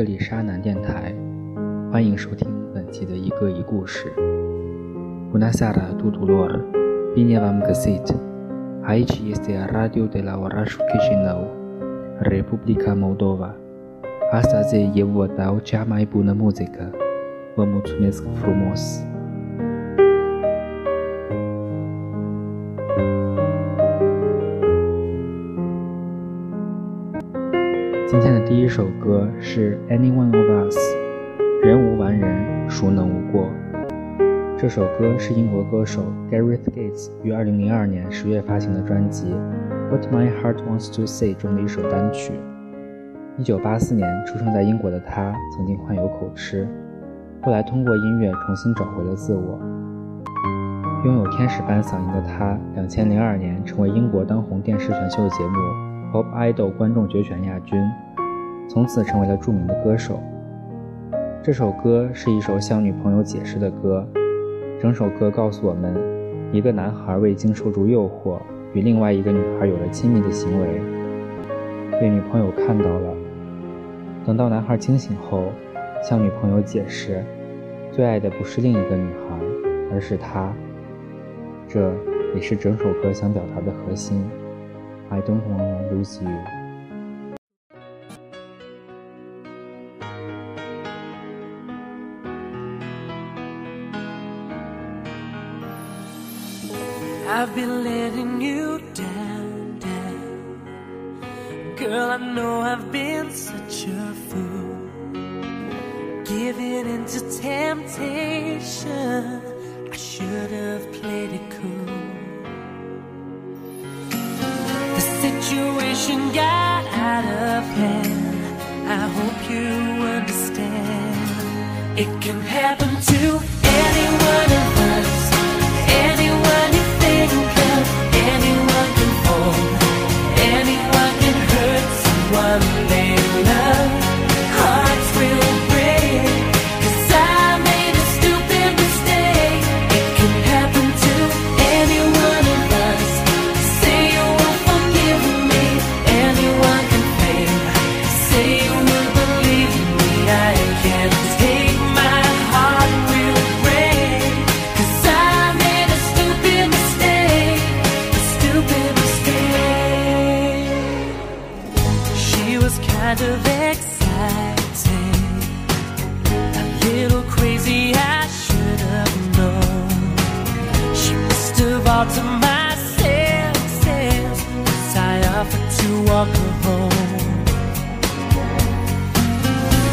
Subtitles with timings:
[0.00, 1.14] 这里是阿南电台，
[1.92, 4.06] 欢迎收听本期的一个一故事。
[5.34, 6.58] Una sera tutto l'ora,
[7.14, 8.14] venivam gasit,
[8.82, 11.46] aici este a radio de la orașul Chișinău,
[12.18, 13.54] Republica Moldova.
[14.30, 16.90] Astăzi eu vă dau cea mai bună muzică.
[17.54, 19.04] Vă mulțumesc frumos!
[28.10, 30.76] 今天的第一首歌是《Anyone of Us》，
[31.64, 33.48] 人无完人，孰能无过？
[34.58, 39.32] 这首歌是英国歌手 Gareth Gates 于2002年十月发行的专辑
[39.90, 42.32] 《What My Heart Wants to Say》中的一首单曲。
[43.38, 46.66] 1984年出生在英国的他，曾经患有口吃，
[47.42, 49.56] 后来通过音乐重新找回了自我。
[51.04, 55.89] 拥有天使般嗓音的他，2002年成为英国当红电视选秀节目。
[56.12, 57.78] Pop Idol 观众决选亚军，
[58.68, 60.20] 从此成为了著名的歌手。
[61.40, 64.04] 这首歌是一首向女朋友解释的歌，
[64.80, 65.94] 整首歌告诉我们，
[66.50, 68.40] 一个男孩未经受住诱惑，
[68.72, 70.80] 与另外一个女孩有了亲密的行为，
[72.00, 73.14] 被女朋友看到了。
[74.26, 75.44] 等到男孩清醒后，
[76.02, 77.24] 向女朋友解释，
[77.92, 79.38] 最爱的不是另一个女孩，
[79.92, 80.52] 而是他。
[81.68, 81.92] 这
[82.34, 84.20] 也是整首歌想表达的核心。
[85.12, 86.44] I don't wanna lose you.
[97.28, 101.74] I've been letting you down, down.
[101.76, 104.76] Girl, I know I've been such a fool.
[106.24, 109.42] Giving into temptation,
[109.90, 111.39] I should have played it
[115.50, 118.46] situation got out of hand.
[118.88, 119.66] I hope you
[120.16, 121.98] understand.
[121.98, 123.59] It can happen to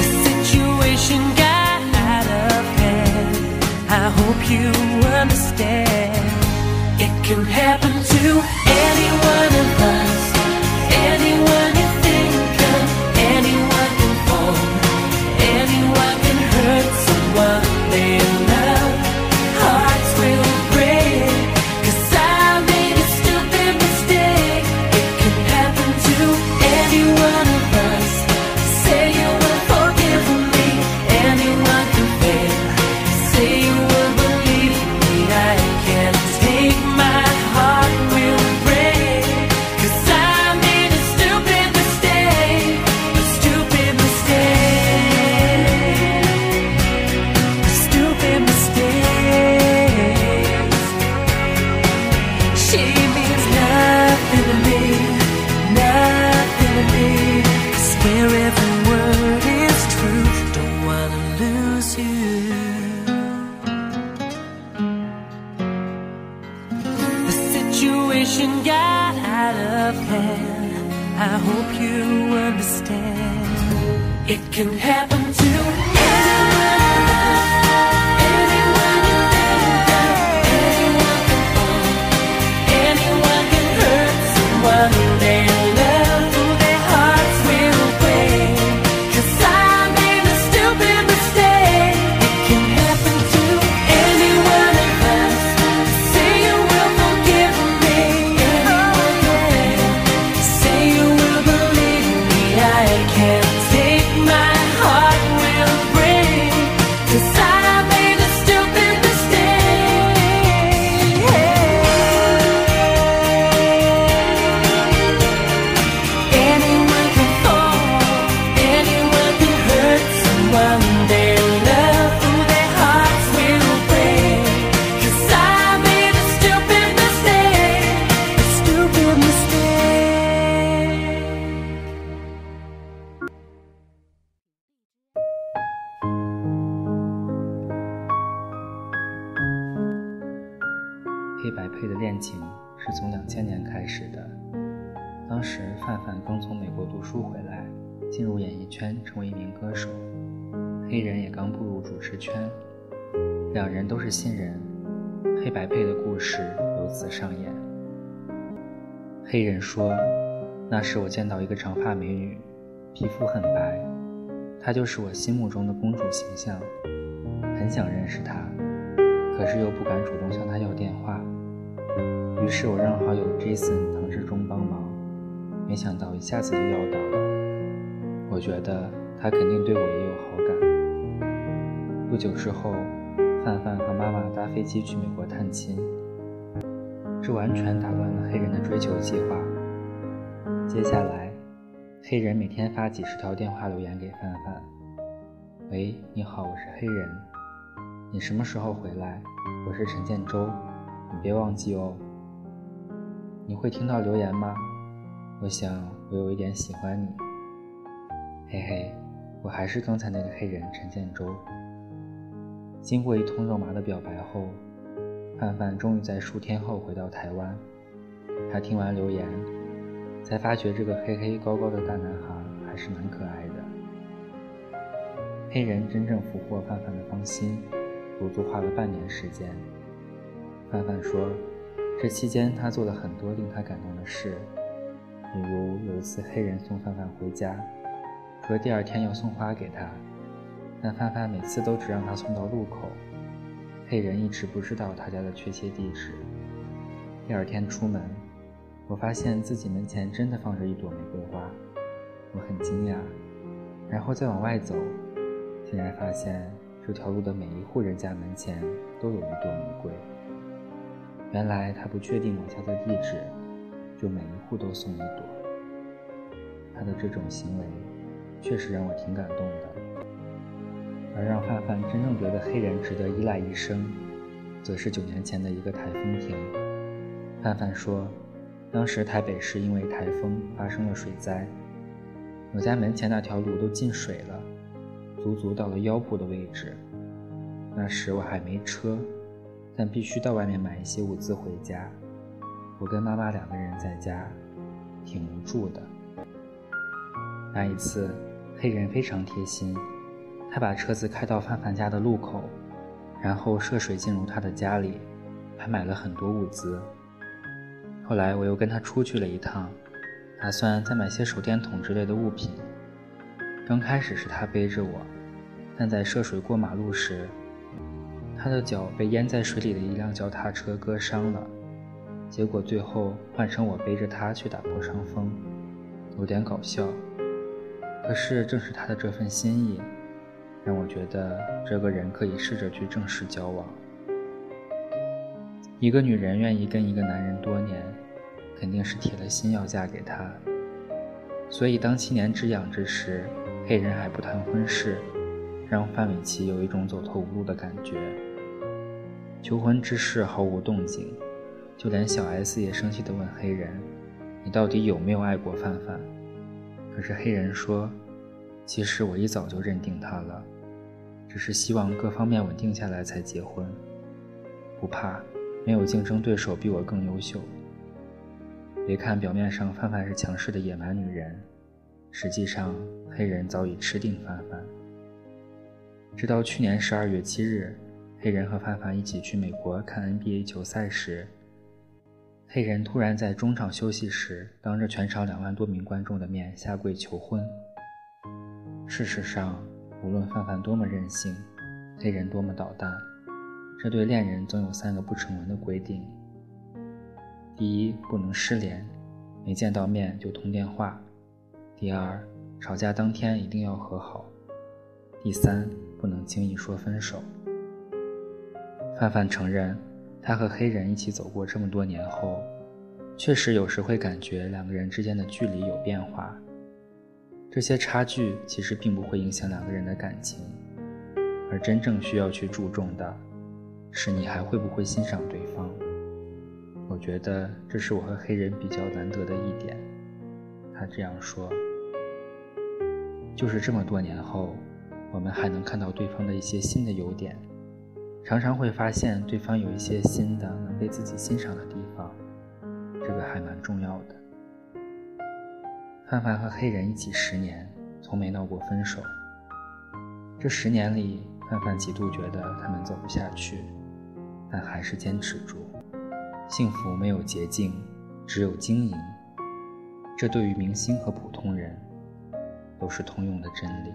[0.00, 1.80] The situation got
[2.10, 3.36] out of hand.
[3.88, 4.68] I hope you
[5.22, 6.26] understand.
[7.00, 8.57] It can happen to
[72.70, 75.77] It can happen to
[149.08, 149.88] 成为一名歌手。
[150.86, 152.34] 黑人也刚步入主持圈，
[153.54, 154.60] 两人都是新人，
[155.42, 156.42] 黑白配的故事
[156.76, 157.50] 由此上演。
[159.24, 159.94] 黑人说
[160.68, 162.36] ：“那时我见到一个长发美女，
[162.92, 163.82] 皮肤很白，
[164.60, 166.60] 她就是我心目中的公主形象，
[167.58, 168.34] 很想认识她，
[169.38, 171.18] 可是又不敢主动向她要电话。
[172.44, 174.86] 于是我让好友 Jason 唐志忠帮忙，
[175.66, 177.17] 没想到一下子就要到。
[178.38, 178.88] 我觉得
[179.20, 180.54] 他肯定对我也有好感。”
[182.08, 182.70] 不久之后，
[183.44, 185.76] 范范和妈妈搭飞机去美国探亲，
[187.20, 189.36] 这完全打乱了黑人的追求计划。
[190.68, 191.32] 接下来，
[192.04, 194.62] 黑人每天发几十条电话留言给范范
[195.72, 197.10] ：“喂，你好，我是黑人，
[198.12, 199.20] 你什么时候回来？
[199.66, 200.48] 我是陈建州，
[201.12, 201.92] 你别忘记哦。
[203.48, 204.54] 你会听到留言吗？
[205.42, 205.72] 我想
[206.08, 207.27] 我有一点喜欢你。
[208.50, 208.90] 嘿嘿，
[209.42, 211.34] 我还是刚才那个黑人陈建州。”
[212.80, 214.48] 经过一通肉麻的表白后，
[215.38, 217.54] 范范终于在数天后回到台湾。
[218.50, 219.26] 他听完留言，
[220.22, 222.34] 才发觉这个黑黑高高的大男孩
[222.66, 223.54] 还是蛮可爱的。
[225.50, 227.62] 黑人真正俘获范范的芳心，
[228.18, 229.54] 足足花了半年时间。
[230.70, 231.28] 范范说，
[232.00, 234.38] 这期间他做了很多令他感动的事，
[235.34, 237.54] 比如有一次黑人送范范回家，
[238.48, 239.86] 说第二天要送花给他。
[240.80, 242.88] 但范范每次都只让他送到路口，
[243.88, 246.14] 黑人一直不知道他家的确切地址。
[247.26, 248.00] 第二天出门，
[248.86, 251.42] 我发现自己门前真的放着一朵玫瑰花，
[252.32, 252.94] 我很惊讶。
[253.90, 254.74] 然后再往外走，
[255.62, 256.50] 竟然发现
[256.86, 258.62] 这条路的每一户人家门前
[258.98, 259.92] 都有一朵玫瑰。
[261.32, 263.20] 原来他不确定我家的地址，
[263.98, 265.22] 就每一户都送一朵。
[266.74, 267.66] 他的这种行为，
[268.40, 269.68] 确实让我挺感动的。
[271.16, 273.84] 而让范范真正觉得黑人值得依赖一生，
[274.62, 276.38] 则是九年前的一个台风天。
[277.42, 278.06] 范范说，
[278.70, 281.46] 当时台北市因为台风发生了水灾，
[282.54, 284.40] 我家门前那条路都进水了，
[285.22, 286.76] 足足到了腰部的位置。
[287.74, 288.98] 那时我还没车，
[289.76, 291.90] 但必须到外面买一些物资回家。
[292.78, 294.28] 我跟妈妈两个人在家，
[295.04, 295.82] 挺无助的。
[297.52, 298.14] 那一次，
[298.60, 299.76] 黑人非常贴心。
[300.50, 302.42] 他把车子开到范范家的路口，
[303.22, 304.98] 然后涉水进入他的家里，
[305.56, 306.80] 还买了很多物资。
[308.04, 309.70] 后来我又跟他出去了一趟，
[310.40, 312.50] 打算再买些手电筒之类的物品。
[313.66, 315.00] 刚开始是他背着我，
[315.76, 317.28] 但在涉水过马路时，
[318.36, 321.46] 他的脚被淹在水里的一辆脚踏车割伤了，
[322.30, 325.30] 结果最后换成我背着他去打破伤风，
[326.18, 326.88] 有点搞笑。
[328.08, 329.78] 可是正是他的这份心意。
[330.64, 331.38] 让我觉得
[331.68, 333.66] 这个人可以试着去正式交往。
[335.78, 337.82] 一个女人愿意跟一个男人多年，
[338.58, 340.30] 肯定是铁了心要嫁给他。
[341.50, 343.24] 所以当七年之痒之时，
[343.66, 344.98] 黑人还不谈婚事，
[345.68, 347.96] 让范玮琪有一种走投无路的感觉。
[349.42, 351.14] 求婚之事毫无动静，
[351.76, 353.70] 就连小 S 也生气地问黑人
[354.44, 356.00] ：“你到底有没有爱过范范？”
[356.98, 357.88] 可是黑人说。
[358.66, 360.44] 其实我一早就认定他了，
[361.26, 363.64] 只是希望各方面稳定下来才结婚。
[364.78, 365.22] 不怕，
[365.64, 367.40] 没有竞争对手比我更优秀。
[368.86, 371.40] 别看表面上范范是强势的野蛮女人，
[372.10, 372.74] 实际上
[373.16, 374.62] 黑人早已吃定范范。
[376.14, 377.74] 直到去年十二月七日，
[378.20, 381.26] 黑人和范范一起去美国看 NBA 球赛时，
[382.50, 387.46] 黑人突然在中场休息时，当着全场两万多名观众的面下跪求婚。
[388.86, 389.62] 事实上，
[390.02, 391.36] 无论范范多么任性，
[391.98, 392.90] 黑人多么捣蛋，
[393.78, 396.02] 这对恋人总有三个不成文的规定：
[397.54, 398.82] 第一，不能失联，
[399.44, 400.98] 没见到面就通电话；
[401.76, 402.18] 第二，
[402.58, 404.24] 吵架当天一定要和好；
[405.22, 405.68] 第三，
[406.00, 407.22] 不能轻易说分手。
[408.98, 409.78] 范范承认，
[410.28, 412.38] 他和黑人一起走过这么多年后，
[413.16, 416.38] 确实有时会感觉两个人之间的距离有变化。
[417.50, 420.40] 这些差距其实并不会影响两个人的感情，
[421.50, 423.16] 而真正需要去注重的，
[423.90, 425.70] 是你还会不会欣赏对方。
[426.90, 429.78] 我觉得这是我和黑人比较难得的一点。
[430.74, 431.50] 他这样说，
[433.34, 434.54] 就是这么多年后，
[435.10, 437.34] 我们还能看到对方的一些新的优点，
[438.28, 442.14] 常常会发现对方有一些新的能被自己欣赏的地方，
[443.00, 444.14] 这个还蛮重要的。
[446.06, 447.66] 范范和黑人一起十年，
[448.02, 449.00] 从没闹过分手。
[450.38, 453.64] 这十年里，范范几度觉得他们走不下去，
[454.50, 455.56] 但还是坚持住。
[456.50, 457.82] 幸福没有捷径，
[458.26, 458.94] 只有经营。
[460.18, 461.74] 这对于明星和普通人，
[462.78, 463.90] 都是通用的真理。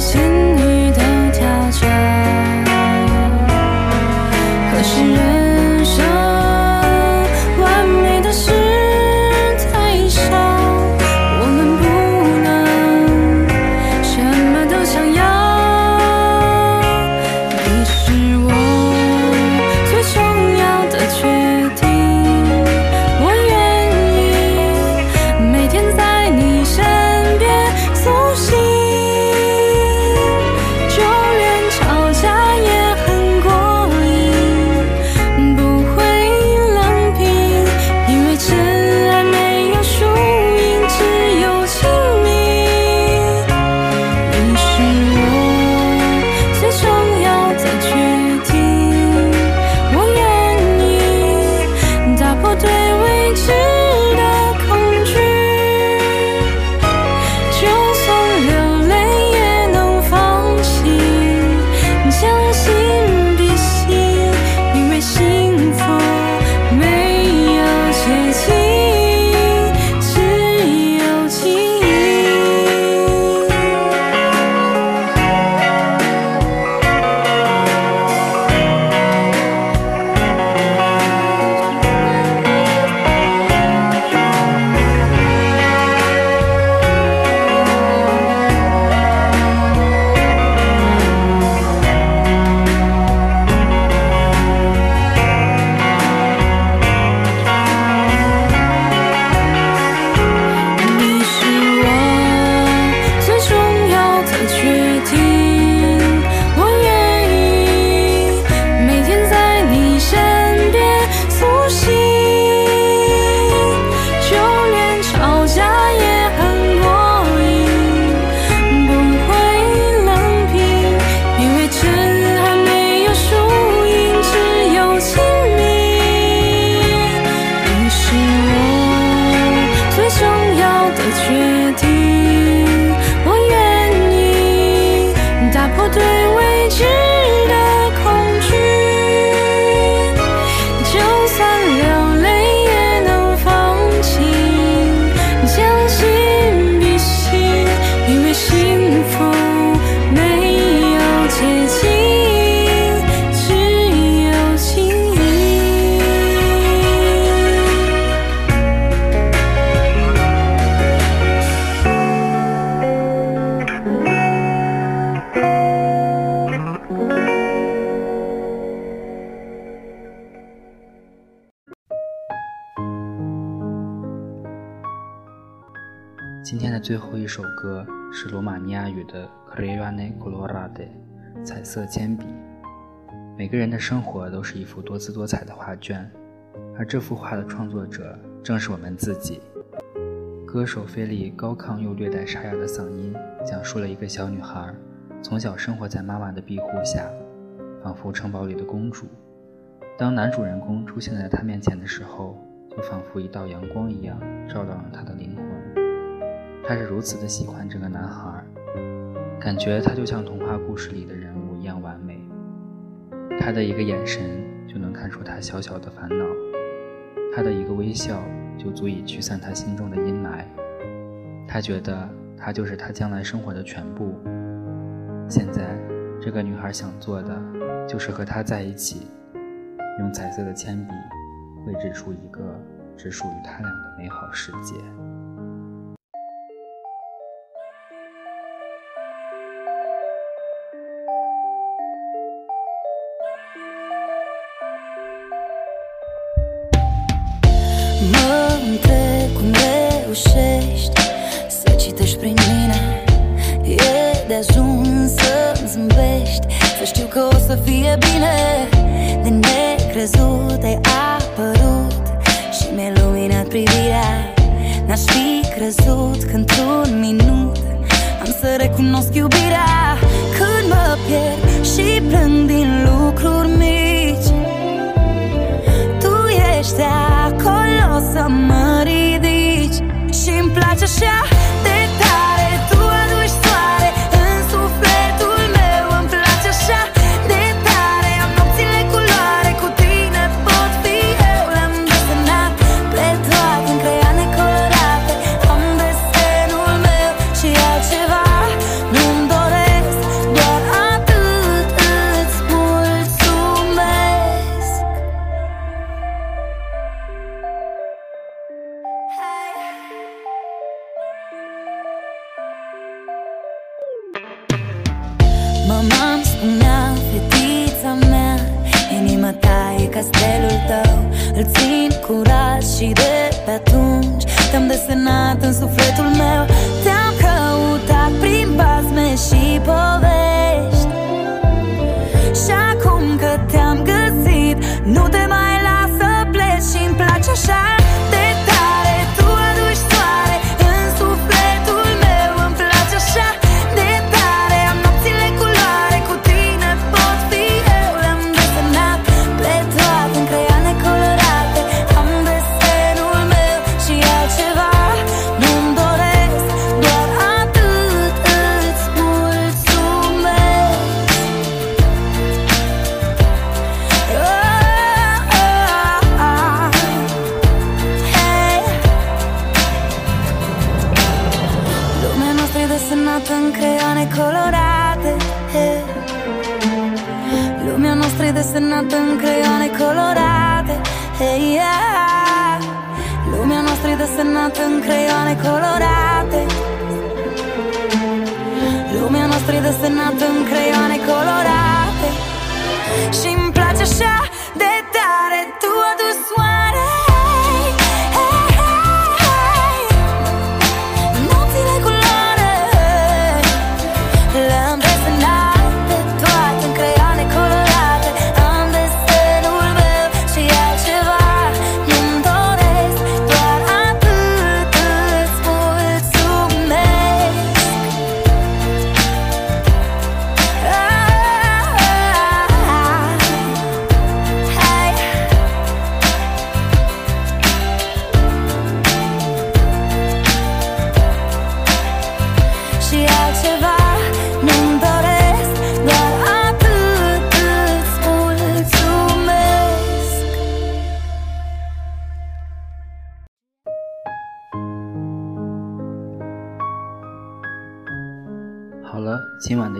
[0.00, 0.57] 心
[176.88, 180.88] 最后一首歌是罗马尼亚语的 Crayone Colorate，
[181.44, 182.24] 彩色铅笔。
[183.36, 186.10] 每个人的生活都是一幅多姿多彩的画卷，
[186.78, 189.42] 而这幅画的创作者正是我们自己。
[190.46, 193.14] 歌手菲利高亢又略带沙哑的嗓音，
[193.44, 194.72] 讲述了一个小女孩
[195.20, 197.06] 从小生活在妈妈的庇护下，
[197.82, 199.04] 仿佛城堡里的公主。
[199.98, 204.18] 当男主人公出现在她面前的时候，就仿佛一道阳光一样
[204.48, 205.44] 照亮了她的灵魂。
[206.68, 208.44] 他是如此的喜欢这个男孩，
[209.40, 212.20] 感觉他就像童话故事里的人物一样完美。
[213.40, 216.26] 他的一个眼神就能看出他小小的烦恼，
[217.34, 218.22] 他的一个微笑
[218.58, 220.44] 就足以驱散他心中的阴霾。
[221.48, 222.06] 他觉得
[222.36, 224.14] 他就是他将来生活的全部。
[225.26, 225.74] 现在，
[226.20, 227.34] 这个女孩想做的
[227.88, 229.06] 就是和他在一起，
[230.00, 230.92] 用彩色的铅笔
[231.64, 232.42] 绘制出一个
[232.94, 234.74] 只属于他俩的美好世界。
[248.00, 251.00] Mă întreb cum reușești
[251.48, 253.02] Să citești prin mine.
[253.62, 256.46] E de ajuns să-mi zâmbești
[256.78, 258.36] Să știu că o să fie bine.
[259.22, 260.80] De necrezut ai
[261.16, 261.92] apărut
[262.58, 264.32] Și mi-ai luminat privirea.
[264.86, 267.56] N-aș fi crezut că într-un minut
[268.20, 269.47] Am să recunosc iubirea
[281.00, 281.27] Yeah.
[325.48, 326.42] În sufletul meu.
[326.82, 329.97] Te-am căutat prin basme și povești
[383.98, 386.46] Lumea noastră e desenată în creioane colorate
[389.00, 392.08] Lumea noastră e desenată în creioane colorate.
[393.18, 394.16] Și îmi place așa
[394.62, 396.20] de tare Tu adus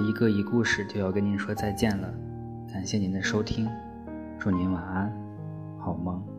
[0.08, 2.10] 一个一故事就要跟您说再见了，
[2.72, 3.68] 感谢您的收听，
[4.38, 5.12] 祝您晚安，
[5.78, 6.38] 好梦。